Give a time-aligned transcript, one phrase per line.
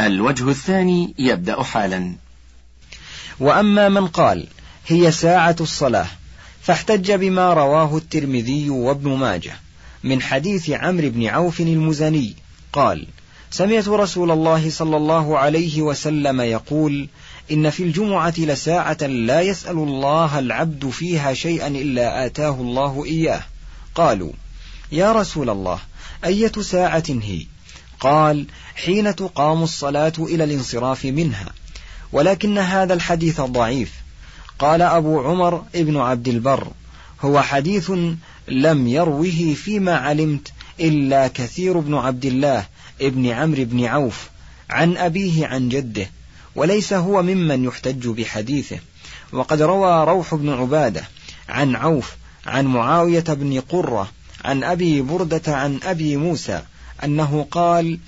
[0.00, 2.14] الوجه الثاني يبدأ حالا.
[3.40, 4.46] وأما من قال
[4.86, 6.06] هي ساعة الصلاة
[6.62, 9.56] فاحتج بما رواه الترمذي وابن ماجه
[10.04, 12.34] من حديث عمرو بن عوف المزني
[12.72, 13.06] قال
[13.50, 17.08] سمعت رسول الله صلى الله عليه وسلم يقول
[17.50, 23.42] إن في الجمعة لساعة لا يسأل الله العبد فيها شيئا إلا آتاه الله إياه.
[23.94, 24.32] قالوا
[24.92, 25.78] يا رسول الله
[26.24, 27.46] أية ساعة هي؟
[28.00, 28.46] قال
[28.76, 31.52] حين تقام الصلاة إلى الانصراف منها.
[32.12, 33.92] ولكن هذا الحديث ضعيف.
[34.58, 36.68] قال أبو عمر ابن عبد البر
[37.20, 37.92] هو حديث
[38.48, 42.66] لم يروه فيما علمت إلا كثير بن عبد الله
[43.00, 44.28] ابن عمرو بن عوف
[44.70, 46.10] عن أبيه عن جده
[46.54, 48.78] وليس هو ممن يحتج بحديثه.
[49.32, 51.04] وقد روى روح بن عبادة
[51.48, 54.10] عن عوف عن معاوية بن قرة
[54.44, 56.62] عن أبي بردة عن أبي موسى
[57.04, 57.98] أنه قال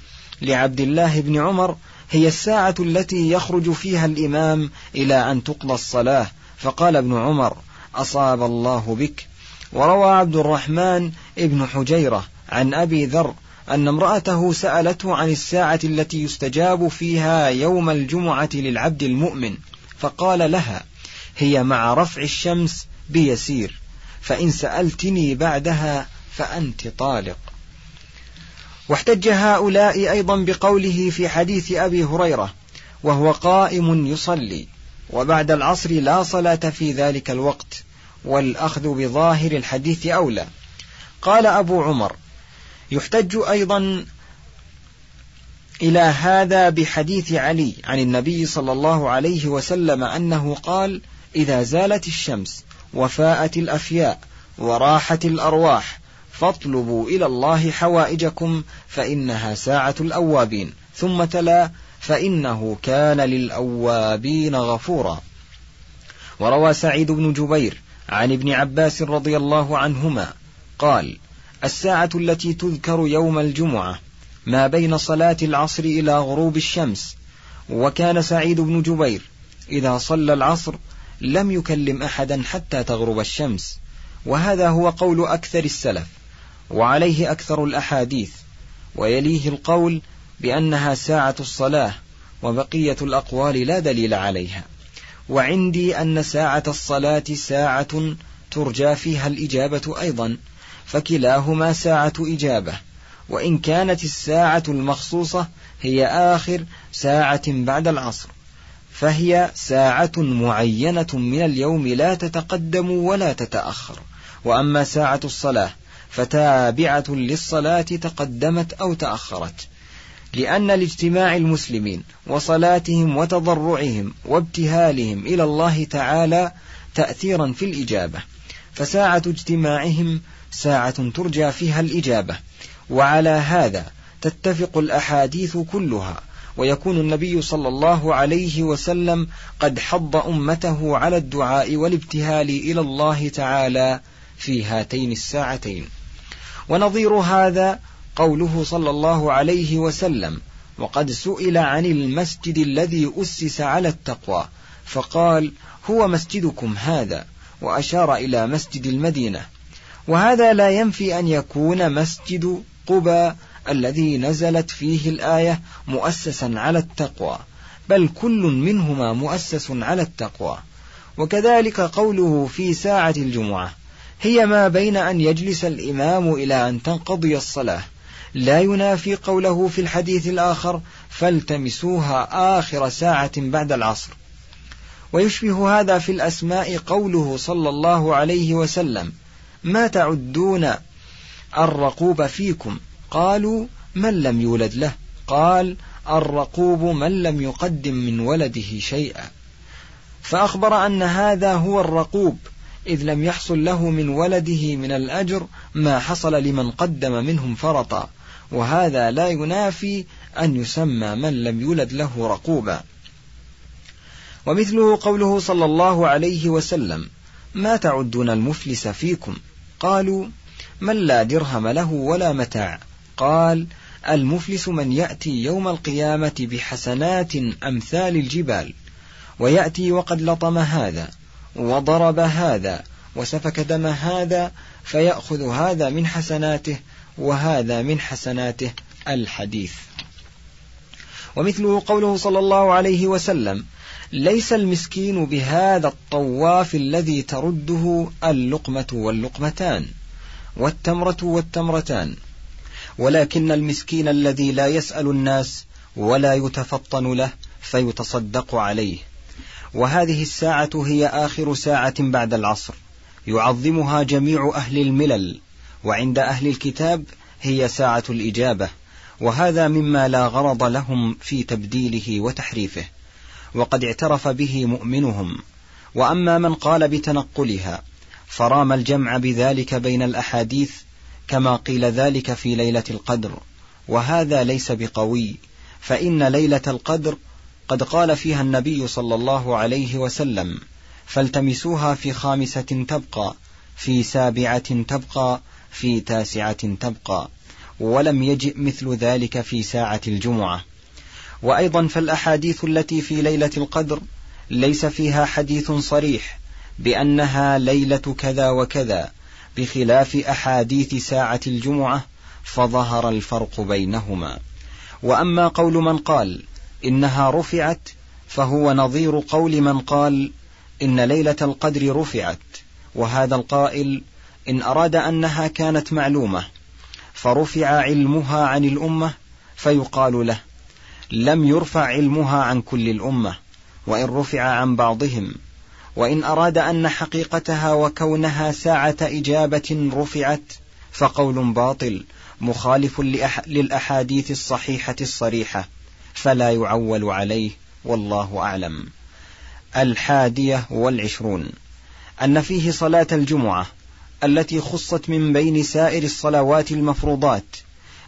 [0.43, 1.77] لعبد الله بن عمر
[2.11, 6.31] هي الساعة التي يخرج فيها الإمام إلى أن تقضى الصلاة.
[6.57, 7.57] فقال ابن عمر
[7.95, 9.27] أصاب الله بك.
[9.73, 13.35] وروى عبد الرحمن ابن حجيرة عن أبي ذر
[13.71, 19.57] أن امرأته سألته عن الساعة التي يستجاب فيها يوم الجمعة للعبد المؤمن.
[19.99, 20.85] فقال لها
[21.37, 23.81] هي مع رفع الشمس بيسير
[24.21, 27.37] فإن سألتني بعدها فأنت طالق.
[28.91, 32.55] واحتج هؤلاء أيضا بقوله في حديث أبي هريرة
[33.03, 34.67] وهو قائم يصلي
[35.11, 37.85] وبعد العصر لا صلاة في ذلك الوقت
[38.25, 40.47] والأخذ بظاهر الحديث أولى.
[41.23, 42.17] قال أبو عمر
[42.91, 44.05] يحتج أيضا
[45.83, 51.03] إلى هذا بحديث علي عن النبي صلى الله عليه وسلم أنه قال
[51.37, 54.21] إذا زالت الشمس وفاءت الأفياء
[54.59, 56.00] وراحت الأرواح
[56.41, 65.21] فاطلبوا إلى الله حوائجكم فإنها ساعة الأوابين ثم تلا فإنه كان للأوابين غفورا.
[66.39, 70.33] وروى سعيد بن جبير عن ابن عباس رضي الله عنهما
[70.79, 71.19] قال
[71.65, 73.99] الساعة التي تذكر يوم الجمعة
[74.47, 77.17] ما بين صلاة العصر إلى غروب الشمس.
[77.71, 79.23] وكان سعيد بن جبير
[79.69, 80.75] إذا صلى العصر
[81.21, 83.79] لم يكلم أحدا حتى تغرب الشمس.
[84.27, 86.20] وهذا هو قول أكثر السلف.
[86.71, 88.31] وعليه أكثر الأحاديث
[88.97, 90.03] ويليه القول
[90.41, 91.95] بأنها ساعة الصلاة
[92.43, 94.65] وبقية الأقوال لا دليل عليها.
[95.29, 98.15] وعندي أن ساعة الصلاة ساعة
[98.51, 100.37] ترجى فيها الإجابة أيضا
[100.87, 102.75] فكلاهما ساعة إجابة
[103.29, 105.49] وإن كانت الساعة المخصوصة
[105.83, 108.29] هي آخر ساعة بعد العصر
[108.93, 113.99] فهي ساعة معينة من اليوم لا تتقدم ولا تتأخر.
[114.45, 115.73] وأما ساعة الصلاة
[116.11, 119.69] فتابعة للصلاة تقدمت أو تأخرت.
[120.35, 126.53] لأن لاجتماع المسلمين وصلاتهم وتضرعهم وابتهالهم إلى الله تعالى
[126.95, 128.19] تأثيرا في الإجابة.
[128.73, 130.21] فساعة اجتماعهم
[130.51, 132.37] ساعة ترجى فيها الإجابة.
[132.91, 133.87] وعلى هذا
[134.21, 136.21] تتفق الأحاديث كلها.
[136.57, 139.29] ويكون النبي صلى الله عليه وسلم
[139.61, 144.01] قد حض أمته على الدعاء والابتهال إلى الله تعالى
[144.37, 145.87] في هاتين الساعتين.
[146.71, 147.81] ونظير هذا
[148.17, 150.41] قوله صلى الله عليه وسلم
[150.79, 154.49] وقد سئل عن المسجد الذي أسس على التقوى
[154.85, 155.53] فقال
[155.91, 157.27] هو مسجدكم هذا
[157.61, 159.47] وأشار إلى مسجد المدينة.
[160.09, 163.33] وهذا لا ينفي أن يكون مسجد قبى
[163.69, 167.39] الذي نزلت فيه الآية مؤسسا على التقوى
[167.89, 170.59] بل كل منهما مؤسس على التقوى.
[171.19, 173.80] وكذلك قوله في ساعة الجمعة
[174.23, 177.83] هي ما بين أن يجلس الإمام إلى أن تنقضي الصلاة.
[178.35, 184.11] لا ينافي قوله في الحديث الآخر فالتمسوها آخر ساعة بعد العصر.
[185.13, 189.13] ويشبه هذا في الأسماء قوله صلى الله عليه وسلم
[189.65, 190.75] ما تعدون
[191.59, 192.79] الرقوب فيكم؟
[193.11, 194.93] قالوا من لم يولد له؟
[195.27, 195.77] قال
[196.09, 199.31] الرقوب من لم يقدم من ولده شيئا.
[200.23, 202.39] فأخبر أن هذا هو الرقوب
[202.87, 208.11] إذ لم يحصل له من ولده من الأجر ما حصل لمن قدم منهم فرطا
[208.53, 210.05] وهذا لا ينافي
[210.39, 212.83] أن يسمى من لم يولد له رقوبا.
[214.47, 217.09] ومثله قوله صلى الله عليه وسلم
[217.55, 219.37] ما تعدون المفلس فيكم؟
[219.81, 220.27] قالوا
[220.81, 222.81] من لا درهم له ولا متاع.
[223.17, 223.67] قال
[224.09, 228.75] المفلس من يأتي يوم القيامة بحسنات أمثال الجبال
[229.39, 231.20] ويأتي وقد لطم هذا.
[231.57, 232.85] وضرب هذا
[233.17, 234.53] وسفك دم هذا
[234.85, 236.77] فيأخذ هذا من حسناته
[237.19, 238.73] وهذا من حسناته
[239.09, 239.73] الحديث.
[241.37, 243.65] ومثله قوله صلى الله عليه وسلم
[244.13, 249.87] ليس المسكين بهذا الطواف الذي ترده اللقمة واللقمتان
[250.57, 252.17] والتمرة والتمرتان
[252.99, 255.65] ولكن المسكين الذي لا يسأل الناس
[255.97, 257.31] ولا يتفطن له
[257.61, 259.10] فيتصدق عليه.
[259.75, 262.75] وهذه الساعة هي آخر ساعة بعد العصر.
[263.27, 265.41] يعظمها جميع أهل الملل
[265.85, 267.05] وعند أهل الكتاب
[267.43, 268.69] هي ساعة الإجابة
[269.21, 272.85] وهذا مما لا غرض لهم في تبديله وتحريفه.
[273.55, 275.39] وقد اعترف به مؤمنهم.
[275.95, 277.83] وأما من قال بتنقلها
[278.27, 280.73] فرام الجمع بذلك بين الأحاديث
[281.29, 283.31] كما قيل ذلك في ليلة القدر.
[283.89, 285.37] وهذا ليس بقوي
[285.81, 287.17] فإن ليلة القدر
[287.71, 290.61] قد قال فيها النبي صلى الله عليه وسلم
[291.07, 293.35] فالتمسوها في خامسة تبقى
[293.77, 295.41] في سابعة تبقى
[295.71, 297.29] في تاسعة تبقى
[297.81, 300.65] ولم يجئ مثل ذلك في ساعة الجمعة.
[301.43, 304.01] وأيضا فالأحاديث التي في ليلة القدر
[304.51, 306.39] ليس فيها حديث صريح
[306.79, 309.13] بأنها ليلة كذا وكذا
[309.57, 312.07] بخلاف أحاديث ساعة الجمعة
[312.45, 314.39] فظهر الفرق بينهما.
[315.03, 316.43] وأما قول من قال
[316.85, 317.89] إنها رفعت
[318.29, 320.33] فهو نظير قول من قال
[320.83, 322.39] إن ليلة القدر رفعت
[322.95, 324.03] وهذا القائل
[324.49, 326.45] إن أراد أنها كانت معلومة
[327.15, 329.13] فرفع علمها عن الأمة
[329.57, 330.41] فيقال له
[331.13, 333.37] لم يرفع علمها عن كل الأمة
[333.87, 335.35] وإن رفع عن بعضهم
[335.97, 340.53] وإن أراد أن حقيقتها وكونها ساعة إجابة رفعت
[340.93, 342.05] فقول باطل
[342.41, 343.01] مخالف
[343.47, 345.69] للأحاديث الصحيحة الصريحة.
[346.15, 347.51] فلا يعول عليه
[347.85, 348.87] والله أعلم.
[349.77, 351.51] الحادية والعشرون.
[352.23, 353.67] أن فيه صلاة الجمعة
[354.25, 357.57] التي خصت من بين سائر الصلوات المفروضات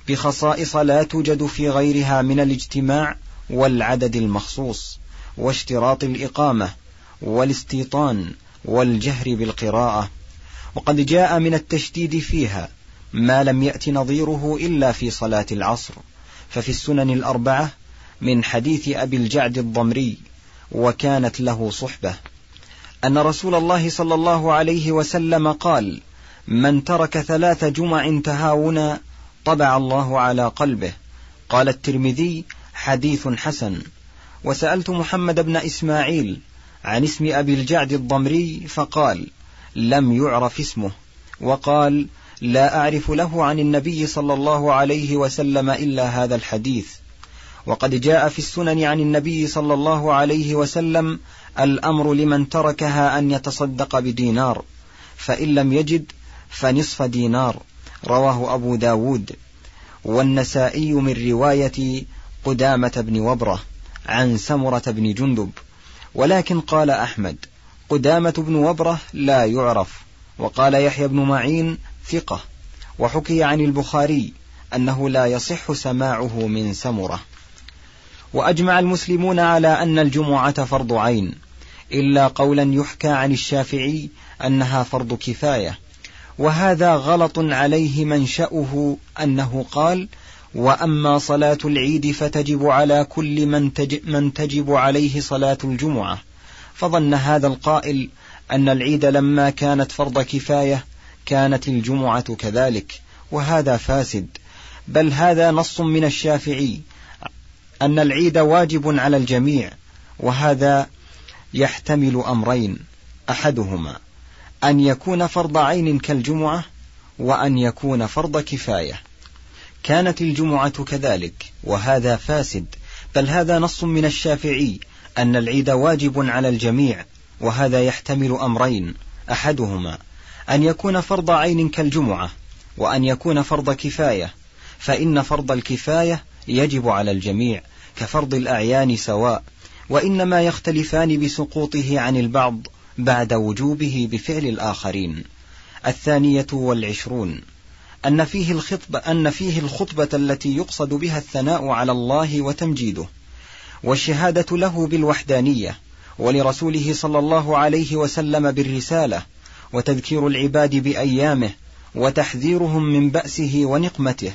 [0.09, 3.17] بخصائص لا توجد في غيرها من الاجتماع
[3.51, 4.99] والعدد المخصوص
[5.37, 6.71] واشتراط الإقامة
[7.23, 8.33] والاستيطان
[8.65, 10.11] والجهر بالقراءة.
[10.75, 12.69] وقد جاء من التشديد فيها
[13.13, 15.95] ما لم يأت نظيره إلا في صلاة العصر.
[16.51, 17.71] ففي السنن الأربعة
[18.23, 20.17] من حديث أبي الجعد الضمري
[20.73, 22.15] وكانت له صحبة.
[23.05, 26.01] أن رسول الله صلى الله عليه وسلم قال
[26.49, 29.01] من ترك ثلاث جمع تهاونا
[29.45, 30.93] طبع الله على قلبه.
[31.49, 33.83] قال الترمذي حديث حسن.
[34.45, 36.41] وسألت محمد بن إسماعيل
[36.85, 39.27] عن اسم أبي الجعد الضمري فقال
[39.77, 40.91] لم يعرف اسمه.
[41.41, 42.07] وقال
[42.41, 47.02] لا أعرف له عن النبي صلى الله عليه وسلم إلا هذا الحديث.
[47.67, 51.21] وقد جاء في السنن عن النبي صلى الله عليه وسلم
[51.61, 54.65] الأمر لمن تركها أن يتصدق بدينار
[55.17, 56.13] فإن لم يجد
[56.49, 57.57] فنصف دينار
[58.05, 59.37] رواه أبو داود.
[60.05, 62.05] والنسائي من رواية
[62.45, 63.63] قدامة بن وبرة
[64.07, 65.51] عن سمرة بن جندب.
[66.15, 67.37] ولكن قال أحمد
[67.89, 70.03] قدامة بن وبرة لا يعرف
[70.39, 72.41] وقال يحيى بن معين ثقة.
[72.99, 74.33] وحكي عن البخاري
[74.75, 77.21] أنه لا يصح سماعه من سمرة.
[78.33, 81.35] وأجمع المسلمون على أن الجمعة فرض عين
[81.93, 84.09] إلا قولا يحكى عن الشافعي
[84.45, 85.79] أنها فرض كفاية
[86.39, 90.09] وهذا غلط عليه منشأه أنه قال
[90.55, 96.19] وأما صلاة العيد فتجب على كل من, تجب, من تجب عليه صلاة الجمعة
[96.75, 98.09] فظن هذا القائل
[98.51, 100.85] أن العيد لما كانت فرض كفاية
[101.27, 103.01] كانت الجمعة كذلك
[103.33, 104.27] وهذا فاسد
[104.89, 106.81] بل هذا نص من الشافعي
[107.83, 109.71] أن العيد واجب على الجميع
[110.19, 110.87] وهذا
[111.55, 112.79] يحتمل أمرين
[113.31, 113.99] أحدهما
[114.65, 116.65] أن يكون فرض عين كالجمعة
[117.19, 119.01] وأن يكون فرض كفاية.
[119.83, 122.67] كانت الجمعة كذلك وهذا فاسد
[123.15, 124.81] بل هذا نص من الشافعي
[125.19, 127.05] أن العيد واجب على الجميع
[127.41, 128.95] وهذا يحتمل أمرين
[129.31, 129.99] أحدهما
[130.51, 132.31] أن يكون فرض عين كالجمعة
[132.77, 134.35] وأن يكون فرض كفاية
[134.79, 137.63] فإن فرض الكفاية يجب على الجميع.
[137.97, 139.43] كفرض الأعيان سواء
[139.89, 142.67] وإنما يختلفان بسقوطه عن البعض
[142.99, 145.25] بعد وجوبه بفعل الآخرين.
[145.87, 147.41] الثانية والعشرون
[148.07, 153.05] أن فيه الخطبة أن فيه الخطبة التي يقصد بها الثناء على الله وتمجيده
[153.83, 155.79] والشهادة له بالوحدانية
[156.19, 159.23] ولرسوله صلى الله عليه وسلم بالرسالة
[159.73, 161.51] وتذكير العباد بأيامه
[161.95, 164.33] وتحذيرهم من بأسه ونقمته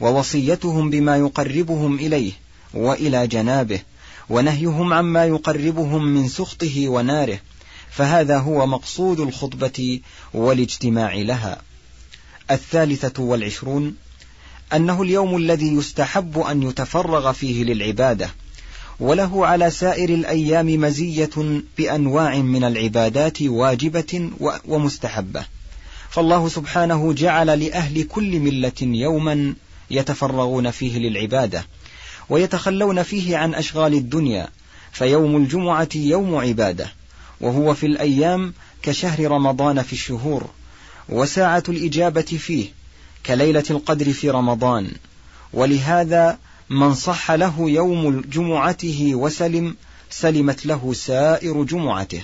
[0.00, 2.32] ووصيتهم بما يقربهم إليه
[2.74, 3.80] وإلى جنابه
[4.28, 7.38] ونهيهم عما يقربهم من سخطه وناره
[7.90, 10.00] فهذا هو مقصود الخطبة
[10.34, 11.62] والاجتماع لها.
[12.50, 13.96] الثالثة والعشرون
[14.72, 18.30] أنه اليوم الذي يستحب أن يتفرغ فيه للعبادة
[19.00, 24.30] وله على سائر الأيام مزية بأنواع من العبادات واجبة
[24.68, 25.44] ومستحبة.
[26.10, 29.54] فالله سبحانه جعل لأهل كل ملة يوما
[29.90, 31.66] يتفرغون فيه للعبادة
[32.28, 34.48] ويتخلون فيه عن أشغال الدنيا
[34.92, 36.92] فيوم الجمعة يوم عبادة
[37.40, 40.50] وهو في الأيام كشهر رمضان في الشهور
[41.08, 42.68] وساعة الإجابة فيه
[43.26, 44.90] كليلة القدر في رمضان
[45.52, 46.38] ولهذا
[46.70, 49.76] من صح له يوم جمعته وسلم
[50.10, 52.22] سلمت له سائر جمعته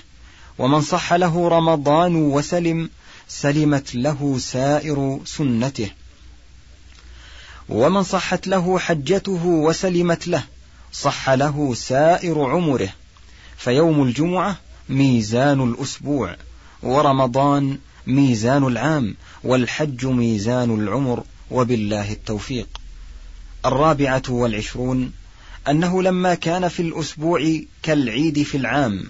[0.59, 2.91] ومن صح له رمضان وسلم
[3.29, 5.91] سلمت له سائر سنته.
[7.73, 10.43] ومن صحت له حجته وسلمت له
[10.93, 12.89] صح له سائر عمره.
[13.57, 14.57] فيوم الجمعة
[14.89, 16.37] ميزان الأسبوع
[16.83, 19.15] ورمضان ميزان العام
[19.45, 22.69] والحج ميزان العمر وبالله التوفيق.
[23.67, 25.13] الرابعة والعشرون
[25.69, 29.05] أنه لما كان في الأسبوع كالعيد في العام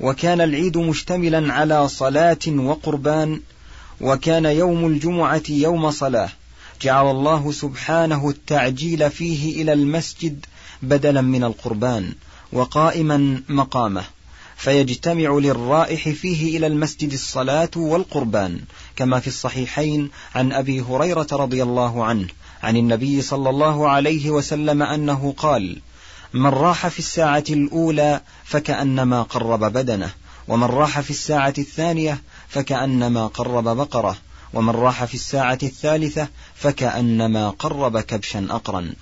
[0.00, 3.40] وكان العيد مشتملا على صلاة وقربان
[4.00, 6.28] وكان يوم الجمعة يوم صلاة
[6.82, 10.46] جعل الله سبحانه التعجيل فيه إلى المسجد
[10.82, 12.14] بدلا من القربان
[12.52, 14.04] وقائما مقامه
[14.56, 18.60] فيجتمع للرائح فيه إلى المسجد الصلاة والقربان
[18.96, 22.26] كما في الصحيحين عن أبي هريرة رضي الله عنه
[22.62, 25.80] عن النبي صلى الله عليه وسلم أنه قال
[26.32, 30.10] من راح في الساعة الأولى فكأنما قرب بدنه
[30.48, 34.16] ومن راح في الساعة الثانية فكأنما قرب بقرة
[34.52, 38.92] ومن راح في الساعة الثالثة فكأنما قرب كبشا أقرا.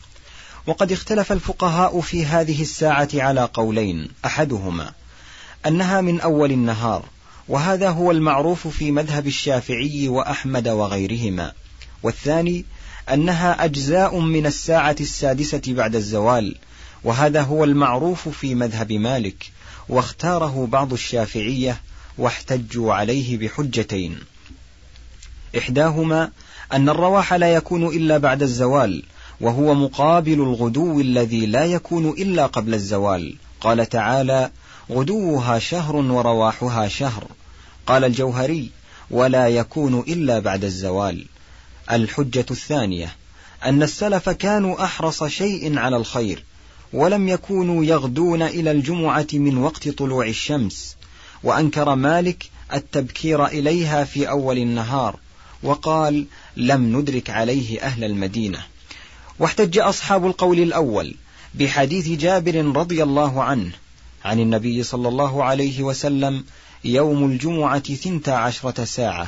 [0.67, 4.93] وقد اختلف الفقهاء في هذه الساعة على قولين أحدهما
[5.67, 7.05] أنها من أول النهار
[7.49, 11.53] وهذا هو المعروف في مذهب الشافعي وأحمد وغيرهما.
[12.03, 12.65] والثاني
[13.13, 16.57] أنها أجزاء من الساعة السادسة بعد الزوال
[17.05, 19.51] وهذا هو المعروف في مذهب مالك
[19.89, 21.81] واختاره بعض الشافعية
[22.19, 24.19] واحتجوا عليه بحجتين.
[25.59, 26.31] إحداهما
[26.73, 29.03] أن الرواح لا يكون إلا بعد الزوال
[29.41, 33.35] وهو مقابل الغدو الذي لا يكون إلا قبل الزوال.
[33.61, 34.51] قال تعالى
[34.91, 37.25] غدوها شهر ورواحها شهر
[37.87, 38.71] قال الجوهري
[39.11, 41.27] ولا يكون إلا بعد الزوال
[41.91, 43.17] الحجة الثانية
[43.65, 46.45] أن السلف كانوا أحرص شيء على الخير
[46.93, 50.97] ولم يكونوا يغدون إلى الجمعة من وقت طلوع الشمس.
[51.43, 55.17] وأنكر مالك التبكير إليها في أول النهار
[55.65, 58.59] وقال لم ندرك عليه أهل المدينة.
[59.39, 61.15] واحتج أصحاب القول الأول
[61.55, 63.71] بحديث جابر رضي الله عنه
[64.25, 66.45] عن النبي صلى الله عليه وسلم
[66.85, 69.27] يوم الجمعة ثنتا عشرة ساعة.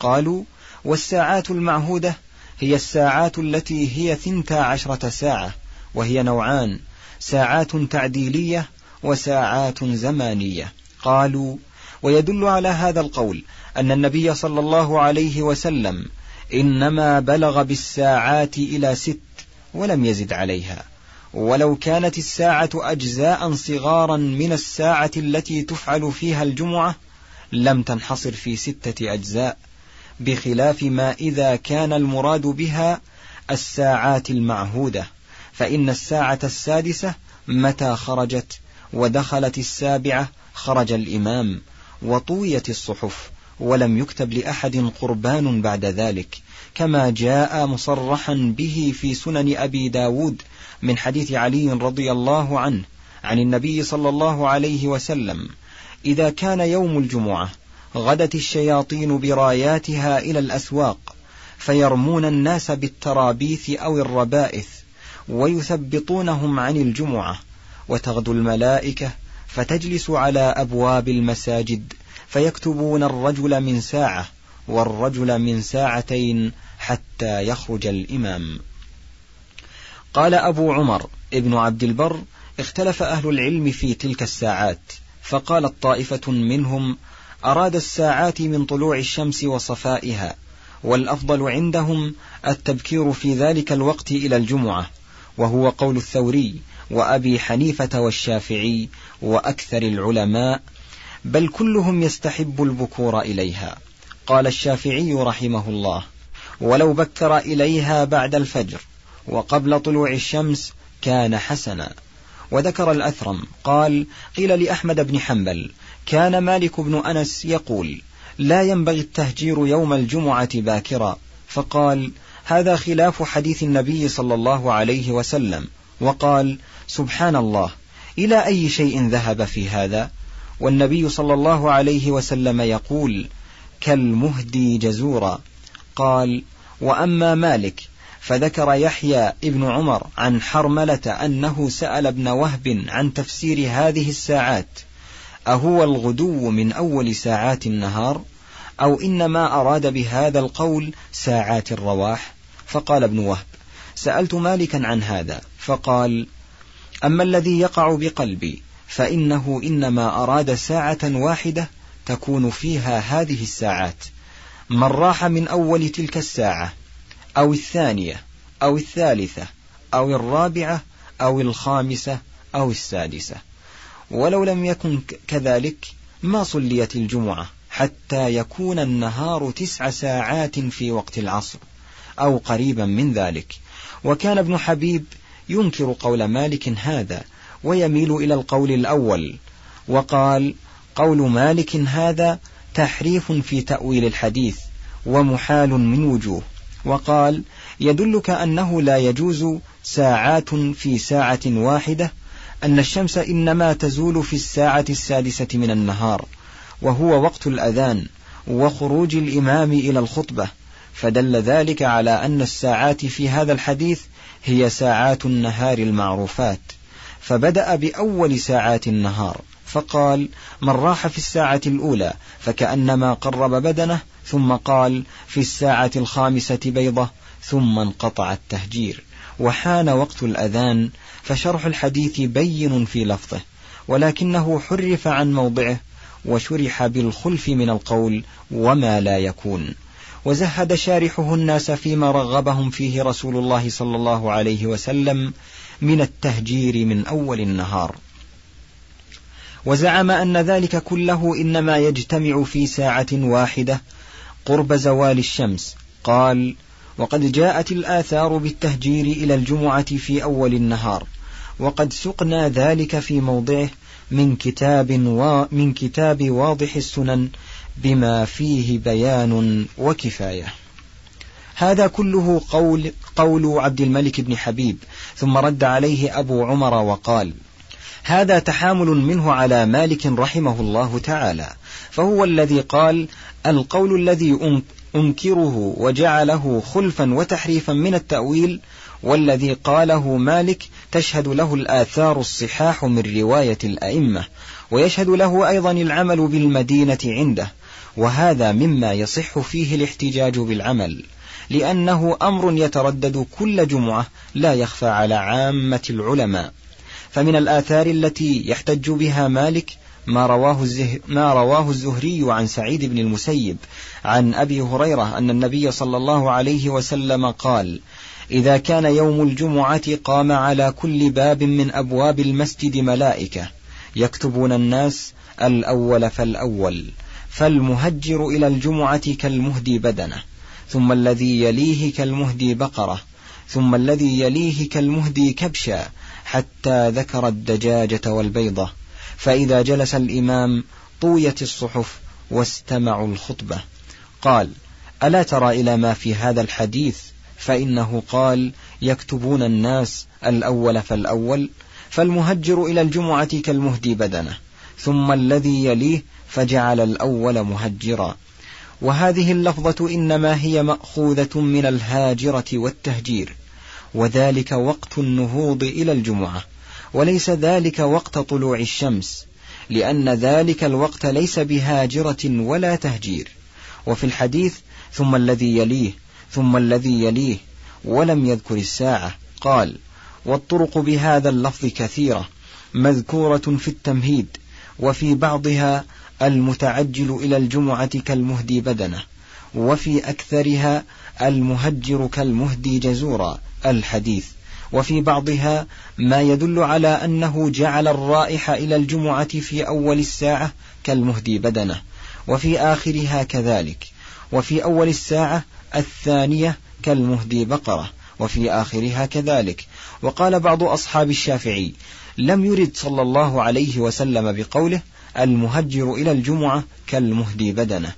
[0.00, 0.44] قالوا
[0.84, 2.16] والساعات المعهودة
[2.60, 5.54] هي الساعات التي هي ثنتا عشرة ساعة
[5.94, 6.80] وهي نوعان
[7.20, 8.68] ساعات تعديلية
[9.02, 10.72] وساعات زمانية.
[11.02, 11.56] قالوا
[12.02, 13.44] ويدل على هذا القول
[13.76, 16.06] أن النبي صلى الله عليه وسلم
[16.54, 19.20] إنما بلغ بالساعات إلى ست
[19.74, 20.84] ولم يزد عليها.
[21.34, 26.94] ولو كانت الساعة أجزاء صغارا من الساعة التي تفعل فيها الجمعة
[27.52, 29.56] لم تنحصر في ستة أجزاء
[30.20, 33.00] بخلاف ما إذا كان المراد بها
[33.50, 35.06] الساعات المعهودة
[35.52, 37.14] فإن الساعة السادسة
[37.48, 38.60] متى خرجت
[38.92, 41.60] ودخلت السابعة خرج الإمام
[42.02, 43.30] وطويت الصحف
[43.60, 46.38] ولم يكتب لأحد قربان بعد ذلك
[46.74, 50.42] كما جاء مصرحا به في سنن أبي داود
[50.82, 52.82] من حديث علي رضي الله عنه
[53.24, 55.48] عن النبي صلى الله عليه وسلم
[56.04, 57.50] إذا كان يوم الجمعة
[57.96, 61.16] غدت الشياطين براياتها إلى الأسواق
[61.58, 64.68] فيرمون الناس بالترابيث أو الربائث
[65.28, 67.38] ويثبطونهم عن الجمعة
[67.88, 69.10] وتغدو الملائكة
[69.52, 71.92] فتجلس على أبواب المساجد
[72.28, 74.28] فيكتبون الرجل من ساعة
[74.68, 78.60] والرجل من ساعتين حتى يخرج الإمام.
[80.14, 82.22] قال أبو عمر ابن عبد البر
[82.60, 84.92] اختلف أهل العلم في تلك الساعات
[85.22, 86.96] فقالت طائفة منهم
[87.44, 90.36] أراد الساعات من طلوع الشمس وصفائها
[90.84, 92.14] والأفضل عندهم
[92.46, 94.90] التبكير في ذلك الوقت إلى الجمعة
[95.38, 98.88] وهو قول الثوري وأبي حنيفة والشافعي
[99.22, 100.60] وأكثر العلماء
[101.24, 103.78] بل كلهم يستحب البكور إليها.
[104.26, 106.02] قال الشافعي رحمه الله
[106.60, 108.80] ولو بكر إليها بعد الفجر
[109.26, 110.72] وقبل طلوع الشمس
[111.02, 111.92] كان حسنا.
[112.50, 115.70] وذكر الأثرم قال قيل لأحمد بن حنبل
[116.06, 118.02] كان مالك بن أنس يقول
[118.38, 121.18] لا ينبغي التهجير يوم الجمعة باكرا.
[121.48, 122.12] فقال
[122.44, 125.68] هذا خلاف حديث النبي صلى الله عليه وسلم.
[126.00, 127.70] وقال سبحان الله
[128.18, 130.10] إلى أي شيء ذهب في هذا؟
[130.60, 133.26] والنبي صلى الله عليه وسلم يقول
[133.80, 135.40] كالمهدي جزورا.
[135.96, 136.42] قال
[136.80, 137.88] وأما مالك
[138.20, 144.80] فذكر يحيى ابن عمر عن حرملة أنه سأل ابن وهب عن تفسير هذه الساعات
[145.46, 148.22] أهو الغدو من أول ساعات النهار؟
[148.80, 152.34] أو إنما أراد بهذا القول ساعات الرواح؟
[152.66, 153.46] فقال ابن وهب
[153.94, 155.40] سألت مالكا عن هذا.
[155.58, 156.26] فقال
[157.04, 161.68] أما الذي يقع بقلبي فإنه إنما أراد ساعة واحدة
[162.06, 164.04] تكون فيها هذه الساعات.
[164.70, 166.72] من راح من أول تلك الساعة
[167.36, 168.22] أو الثانية
[168.62, 169.46] أو الثالثة
[169.94, 170.82] أو الرابعة
[171.20, 172.18] أو الخامسة
[172.54, 173.36] أو السادسة.
[174.10, 175.86] ولو لم يكن كذلك
[176.22, 181.58] ما صليت الجمعة حتى يكون النهار تسع ساعات في وقت العصر
[182.18, 183.54] أو قريبا من ذلك.
[184.04, 185.04] وكان ابن حبيب
[185.50, 187.24] ينكر قول مالك هذا
[187.64, 189.36] ويميل إلى القول الأول.
[189.88, 190.54] وقال
[190.94, 192.38] قول مالك هذا
[192.74, 194.58] تحريف في تأويل الحديث
[195.06, 196.42] ومحال من وجوه.
[196.84, 197.42] وقال
[197.80, 199.46] يدلك أنه لا يجوز
[199.82, 202.12] ساعات في ساعة واحدة
[202.64, 206.24] أن الشمس إنما تزول في الساعة السادسة من النهار
[206.82, 208.06] وهو وقت الأذان
[208.46, 210.48] وخروج الإمام إلى الخطبة.
[211.00, 214.00] فدل ذلك على أن الساعات في هذا الحديث
[214.44, 216.60] هي ساعات النهار المعروفات.
[217.20, 220.28] فبدأ بأول ساعات النهار فقال
[220.62, 227.10] من راح في الساعة الأولى فكأنما قرب بدنه ثم قال في الساعة الخامسة بيضة
[227.42, 229.04] ثم انقطع التهجير
[229.38, 230.90] وحان وقت الأذان
[231.22, 233.40] فشرح الحديث بين في لفظه
[233.88, 235.80] ولكنه حرف عن موضعه
[236.24, 239.74] وشرح بالخلف من القول وما لا يكون
[240.24, 245.32] وزهد شارحه الناس فيما رغبهم فيه رسول الله صلى الله عليه وسلم
[245.82, 247.96] من التهجير من أول النهار.
[249.66, 253.80] وزعم أن ذلك كله إنما يجتمع في ساعة واحدة
[254.46, 255.76] قرب زوال الشمس.
[256.04, 256.56] قال
[256.98, 261.06] وقد جاءت الآثار بالتهجير إلى الجمعة في أول النهار
[261.58, 263.68] وقد سقنا ذلك في موضعه
[264.10, 267.28] من كتاب ومن كتاب واضح السنن
[267.82, 270.54] بما فيه بيان وكفاية.
[271.54, 274.76] هذا كله قول, قول عبد الملك بن حبيب
[275.16, 277.32] ثم رد عليه أبو عمر وقال
[278.02, 281.48] هذا تحامل منه على مالك رحمه الله تعالى
[281.90, 283.08] فهو الذي قال
[283.46, 284.60] القول الذي
[284.94, 288.60] أنكره وجعله خلفا وتحريفا من التأويل
[289.02, 294.24] والذي قاله مالك تشهد له الآثار الصحاح من رواية الأئمة
[294.70, 297.50] ويشهد له أيضا العمل بالمدينة عنده.
[297.96, 301.04] وهذا مما يصح فيه الاحتجاج بالعمل
[301.50, 306.52] لأنه أمر يتردد كل جمعة لا يخفى على عامة العلماء.
[307.10, 309.70] فمن الآثار التي يحتج بها مالك
[310.06, 313.56] ما رواه, الزه ما رواه الزهري عن سعيد بن المسيب
[314.04, 317.80] عن أبي هريرة أن النبي صلى الله عليه وسلم قال
[318.30, 323.50] إذا كان يوم الجمعة قام على كل باب من أبواب المسجد ملائكة
[323.96, 326.84] يكتبون الناس الأول فالأول
[327.30, 330.22] فالمهجر إلى الجمعة كالمهدي بدنه
[330.68, 333.00] ثم الذي يليه كالمهدي بقرة
[333.48, 335.88] ثم الذي يليه كالمهدي كبشا
[336.24, 338.70] حتى ذكر الدجاجة والبيضة.
[339.16, 340.64] فإذا جلس الإمام
[341.00, 343.60] طويت الصحف واستمعوا الخطبة.
[344.22, 344.50] قال
[345.02, 346.98] ألا ترى إلى ما في هذا الحديث؟
[347.36, 351.50] فإنه قال يكتبون الناس الأول فالأول
[351.90, 354.38] فالمهجر إلى الجمعة كالمهدي بدنه
[354.78, 358.16] ثم الذي يليه فجعل الأول مهجرا.
[358.82, 363.36] وهذه اللفظة إنما هي مأخوذة من الهاجرة والتهجير.
[363.94, 366.44] وذلك وقت النهوض إلى الجمعة.
[366.92, 369.26] وليس ذلك وقت طلوع الشمس.
[369.70, 373.28] لأن ذلك الوقت ليس بهاجرة ولا تهجير.
[373.86, 374.54] وفي الحديث
[374.92, 375.92] ثم الذي يليه
[376.32, 377.36] ثم الذي يليه
[377.84, 379.14] ولم يذكر الساعة.
[379.40, 379.76] قال
[380.24, 382.28] والطرق بهذا اللفظ كثيرة
[382.74, 384.26] مذكورة في التمهيد
[384.78, 385.84] وفي بعضها
[386.22, 389.02] المتعجل إلى الجمعة كالمهدي بدنه
[389.54, 390.84] وفي أكثرها
[391.22, 394.26] المهجر كالمهدي جزورا الحديث.
[394.72, 395.66] وفي بعضها
[395.98, 400.52] ما يدل على أنه جعل الرائح إلى الجمعة في أول الساعة
[400.84, 401.82] كالمهدي بدنه
[402.28, 403.86] وفي آخرها كذلك.
[404.32, 405.44] وفي أول الساعة
[405.76, 409.66] الثانية كالمهدي بقرة وفي آخرها كذلك.
[410.02, 411.72] وقال بعض أصحاب الشافعي
[412.18, 414.82] لم يرد صلى الله عليه وسلم بقوله
[415.18, 417.92] المهجر إلى الجمعة كالمهدي بدنه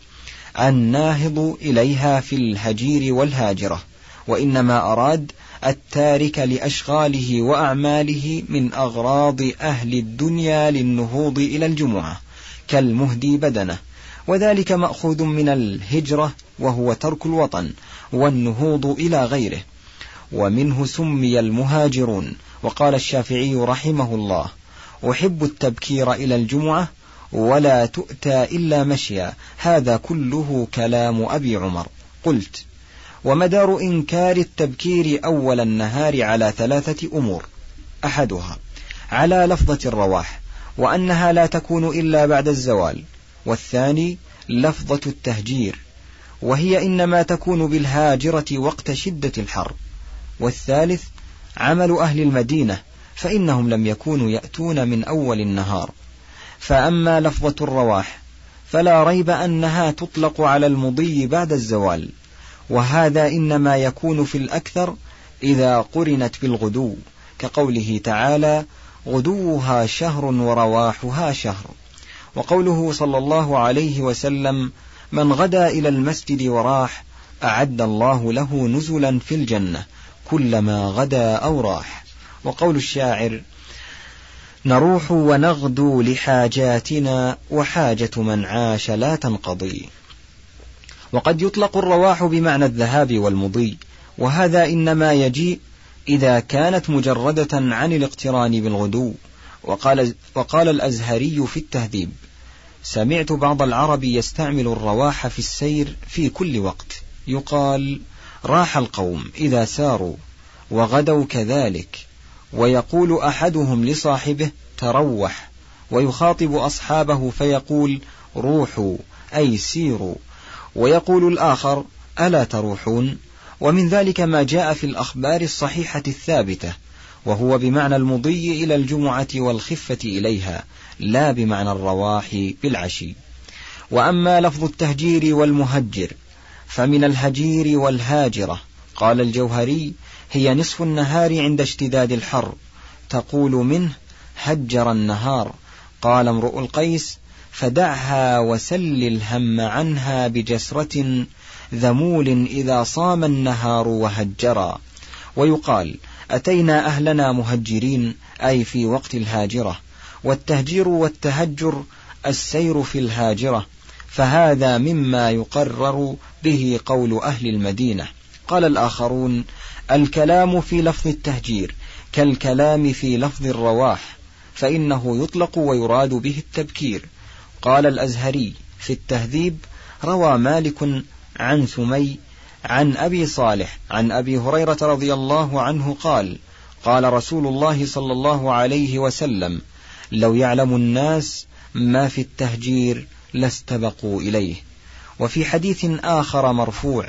[0.61, 3.83] الناهض إليها في الهجير والهاجرة
[4.29, 5.33] وإنما أراد
[5.67, 12.21] التارك لأشغاله وأعماله من أغراض أهل الدنيا للنهوض إلى الجمعة
[12.69, 13.79] كالمهدي بدنه
[14.27, 17.71] وذلك مأخوذ من الهجرة وهو ترك الوطن
[18.13, 19.61] والنهوض إلى غيره
[20.33, 24.47] ومنه سمي المهاجرون وقال الشافعي رحمه الله
[25.11, 26.89] أحب التبكير إلى الجمعة
[27.33, 29.33] ولا تؤتى إلا مشيا.
[29.59, 31.87] هذا كله كلام أبي عمر.
[32.25, 32.65] قلت
[33.25, 37.45] ومدار إنكار التبكير أول النهار على ثلاثة أمور.
[38.05, 38.59] أحدها
[39.13, 40.41] على لفظة الرواح
[40.79, 43.03] وأنها لا تكون إلا بعد الزوال.
[43.47, 44.19] والثاني
[44.49, 45.79] لفظة التهجير
[46.43, 49.73] وهي إنما تكون بالهاجرة وقت شدة الحر.
[50.41, 51.03] والثالث
[51.57, 52.81] عمل أهل المدينة
[53.15, 55.91] فإنهم لم يكونوا يأتون من أول النهار.
[56.63, 58.19] فأما لفظة الرواح
[58.69, 62.09] فلا ريب أنها تطلق على المضي بعد الزوال
[62.71, 64.95] وهذا إنما يكون في الأكثر
[65.43, 66.97] إذا قرنت بالغدو
[67.39, 68.65] كقوله تعالى
[69.07, 71.67] غدوها شهر ورواحها شهر
[72.35, 74.73] وقوله صلى الله عليه وسلم
[75.13, 77.05] من غدا إلى المسجد وراح
[77.43, 79.85] أعد الله له نزلا في الجنة
[80.31, 82.05] كلما غدا أو راح
[82.45, 83.41] وقول الشاعر
[84.67, 89.89] نروح ونغدو لحاجاتنا وحاجة من عاش لا تنقضي.
[91.13, 93.79] وقد يطلق الرواح بمعنى الذهاب والمضي.
[94.19, 95.61] وهذا إنما يجيء
[96.09, 99.15] إذا كانت مجردة عن الاقتران بالغدو.
[99.65, 102.11] وقال, وقال الأزهري في التهذيب
[102.83, 107.03] سمعت بعض العرب يستعمل الرواح في السير في كل وقت.
[107.27, 108.01] يقال
[108.45, 110.17] راح القوم إذا ساروا
[110.71, 112.12] وغدوا كذلك.
[112.53, 115.51] ويقول أحدهم لصاحبه تروح
[115.91, 118.01] ويخاطب أصحابه فيقول
[118.37, 118.97] روحوا
[119.35, 120.15] أي سيروا.
[120.75, 121.85] ويقول الآخر
[122.21, 123.19] ألا تروحون؟
[123.61, 126.73] ومن ذلك ما جاء في الأخبار الصحيحة الثابتة
[127.25, 130.65] وهو بمعنى المضي إلى الجمعة والخفة إليها
[130.99, 133.15] لا بمعنى الرواح بالعشي.
[133.91, 136.13] وأما لفظ التهجير والمهجر
[136.67, 138.61] فمن الهجير والهاجرة
[138.97, 139.93] قال الجوهري
[140.35, 142.55] هي نصف النهار عند اشتداد الحر
[143.11, 143.93] تقول منه
[144.43, 145.55] هجر النهار.
[146.03, 147.19] قال امرؤ القيس
[147.51, 151.25] فدعها وسل الهم عنها بجسرة
[151.75, 154.79] ذمول إذا صام النهار وهجرا.
[155.37, 155.97] ويقال
[156.31, 159.81] أتينا أهلنا مهجرين أي في وقت الهاجرة.
[160.25, 161.85] والتهجير والتهجر
[162.27, 163.67] السير في الهاجرة.
[164.09, 168.09] فهذا مما يقرر به قول أهل المدينة.
[168.49, 169.45] قال الآخرون
[169.91, 171.75] الكلام في لفظ التهجير
[172.13, 174.17] كالكلام في لفظ الرواح
[174.55, 177.09] فإنه يطلق ويراد به التبكير.
[177.63, 179.59] قال الأزهري في التهذيب
[180.05, 181.05] روى مالك
[181.37, 182.19] عن ثمي
[182.65, 186.39] عن أبي صالح عن أبي هريرة رضي الله عنه قال
[186.85, 189.61] قال رسول الله صلى الله عليه وسلم
[190.13, 194.55] لو يعلم الناس ما في التهجير لاستبقوا إليه.
[195.19, 197.07] وفي حديث آخر مرفوع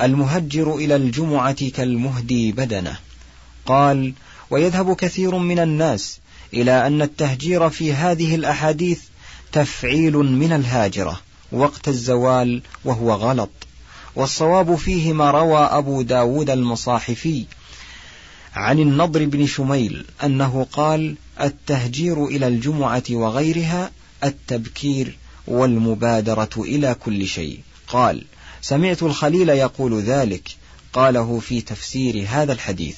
[0.00, 2.96] المهجر إلى الجمعة كالمهدي بدنه.
[3.66, 4.12] قال
[4.50, 6.18] ويذهب كثير من الناس
[6.54, 9.00] إلى أن التهجير في هذه الأحاديث
[9.52, 11.20] تفعيل من الهاجرة
[11.52, 13.50] وقت الزوال وهو غلط.
[14.16, 17.44] والصواب فيه ما روى أبو داود المصاحفي
[18.54, 23.90] عن النضر بن شميل أنه قال التهجير إلى الجمعة وغيرها
[24.24, 27.60] التبكير والمبادرة إلى كل شيء.
[27.88, 28.24] قال
[28.62, 30.56] سمعت الخليل يقول ذلك
[30.92, 32.96] قاله في تفسير هذا الحديث.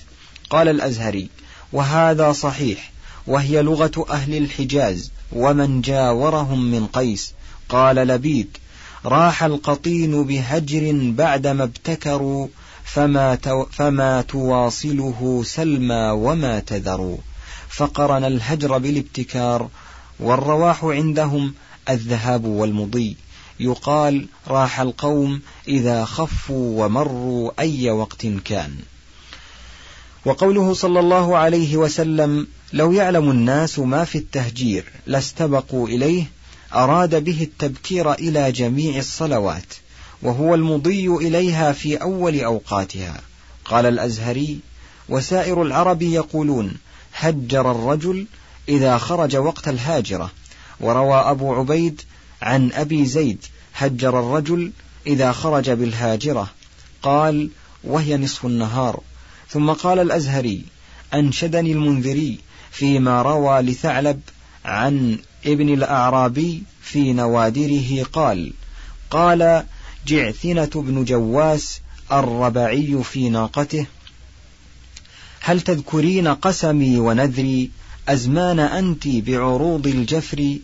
[0.51, 1.29] قال الأزهري
[1.73, 2.93] وهذا صحيح
[3.27, 7.33] وهي لغة أهل الحجاز ومن جاورهم من قيس.
[7.69, 8.57] قال لبيد
[9.05, 12.49] راح القطين بهجر بعدما ابتكروا
[12.85, 17.19] فما, تو فما تواصله سلمى وما تذروا.
[17.69, 19.69] فقرن الهجر بالابتكار
[20.21, 21.55] والرواح عندهم
[21.91, 23.17] الذهاب والمضي.
[23.61, 28.77] يقال راح القوم إذا خفوا ومروا أي وقت كان.
[30.25, 36.25] وقوله صلى الله عليه وسلم لو يعلم الناس ما في التهجير لاستبقوا إليه
[36.75, 39.75] أراد به التبكير إلى جميع الصلوات
[40.23, 43.21] وهو المضي إليها في أول أوقاتها.
[43.65, 44.59] قال الأزهري
[45.09, 46.77] وسائر العرب يقولون
[47.19, 48.27] هجر الرجل
[48.69, 50.31] إذا خرج وقت الهاجرة.
[50.81, 52.03] وروى أبو عبيد
[52.45, 54.73] عن أبي زيد هجر الرجل
[55.07, 56.51] إذا خرج بالهاجرة
[57.03, 57.51] قال
[57.85, 59.01] وهي نصف النهار.
[59.49, 60.65] ثم قال الأزهري
[61.15, 62.39] أنشدني المنذري
[62.71, 64.21] فيما روى لثعلب
[64.65, 68.53] عن ابن الأعرابي في نوادره قال
[69.11, 69.65] قال
[70.07, 71.81] جعثنة بن جواس
[72.13, 73.87] الربعي في ناقته
[75.41, 77.71] هل تذكرين قسمي ونذري
[78.09, 80.59] أزمان أنت بعروض الجفر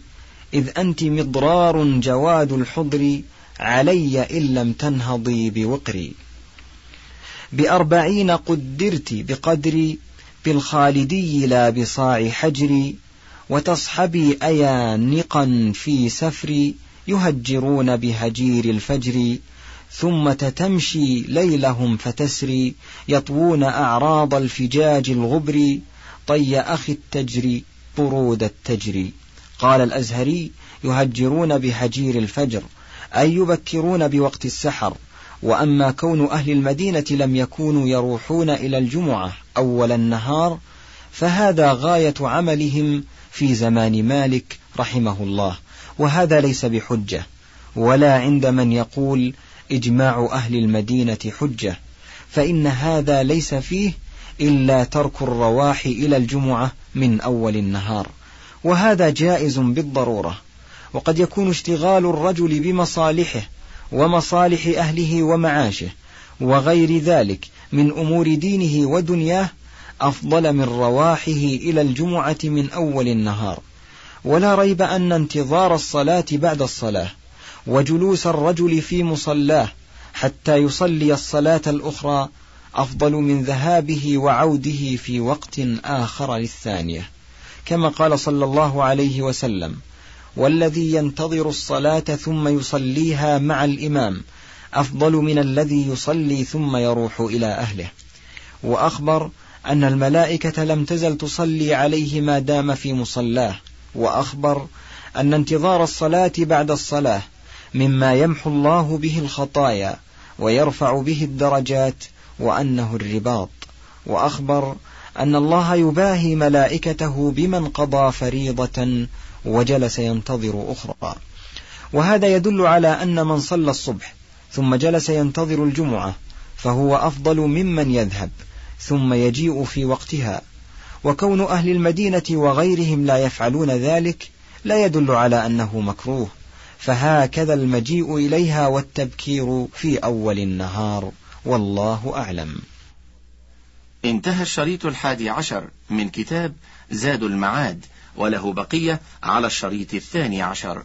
[0.55, 3.21] إذ أنت مضرار جواد الحضر
[3.61, 6.13] علي إن لم تنهضي بوقري.
[7.53, 9.99] بأربعين قدرت بقدري
[10.45, 12.97] بالخالدي لا بصاع حجري
[13.51, 16.75] وتصحبي أيا نقا في سفري
[17.09, 19.37] يهجرون بهجير الفجر
[19.93, 22.75] ثم تتمشي ليلهم فتسري
[23.09, 25.79] يطوون أعراض الفجاج الغبر
[26.27, 27.65] طي أخي التجري
[27.99, 29.13] برود التجري
[29.61, 30.51] قال الأزهري
[30.85, 32.63] يهجرون بهجير الفجر
[33.17, 34.95] أي يبكرون بوقت السحر.
[35.43, 40.59] وأما كون أهل المدينة لم يكونوا يروحون إلى الجمعة أول النهار
[41.13, 45.57] فهذا غاية عملهم في زمان مالك رحمه الله.
[45.99, 47.27] وهذا ليس بحجة
[47.77, 49.35] ولا عند من يقول
[49.73, 51.79] إجماع أهل المدينة حجة.
[52.31, 53.93] فإن هذا ليس فيه
[54.41, 58.09] إلا ترك الرواح إلى الجمعة من أول النهار.
[58.65, 60.39] وهذا جائز بالضرورة
[60.93, 63.43] وقد يكون اشتغال الرجل بمصالحه
[63.93, 65.89] ومصالح أهله ومعاشه
[66.41, 69.49] وغير ذلك من أمور دينه ودنياه
[70.01, 73.61] أفضل من رواحه إلى الجمعة من أول النهار.
[74.25, 77.11] ولا ريب أن انتظار الصلاة بعد الصلاة
[77.67, 79.69] وجلوس الرجل في مصلاه
[80.15, 82.29] حتى يصلي الصلاة الأخرى
[82.75, 87.11] أفضل من ذهابه وعوده في وقت آخر للثانية.
[87.67, 89.77] كما قال صلى الله عليه وسلم
[90.37, 94.23] والذي ينتظر الصلاة ثم يصليها مع الإمام
[94.75, 97.89] أفضل من الذي يصلي ثم يروح إلى أهله.
[98.63, 99.31] وأخبر
[99.67, 103.57] أن الملائكة لم تزل تصلي عليه ما دام في مصلاه
[103.95, 104.67] وأخبر
[105.17, 107.23] أن انتظار الصلاة بعد الصلاة
[107.75, 109.97] مما يمحو الله به الخطايا
[110.39, 112.05] ويرفع به الدرجات
[112.39, 113.49] وأنه الرباط.
[114.07, 114.77] وأخبر
[115.21, 119.07] أن الله يباهي ملائكته بمن قضى فريضة
[119.45, 121.15] وجلس ينتظر أخرى.
[121.93, 124.15] وهذا يدل على أن من صلى الصبح
[124.53, 126.15] ثم جلس ينتظر الجمعة
[126.57, 128.31] فهو أفضل ممن يذهب
[128.81, 130.43] ثم يجيء في وقتها.
[131.05, 134.31] وكون أهل المدينة وغيرهم لا يفعلون ذلك
[134.65, 136.29] لا يدل على أنه مكروه
[136.79, 141.13] فهكذا المجيء إليها والتبكير في أول النهار
[141.45, 142.59] والله أعلم.
[144.05, 146.57] انتهى الشريط الحادي عشر من كتاب
[146.91, 147.87] زاد المعاد
[148.17, 150.83] وله بقية على الشريط الثاني عشر.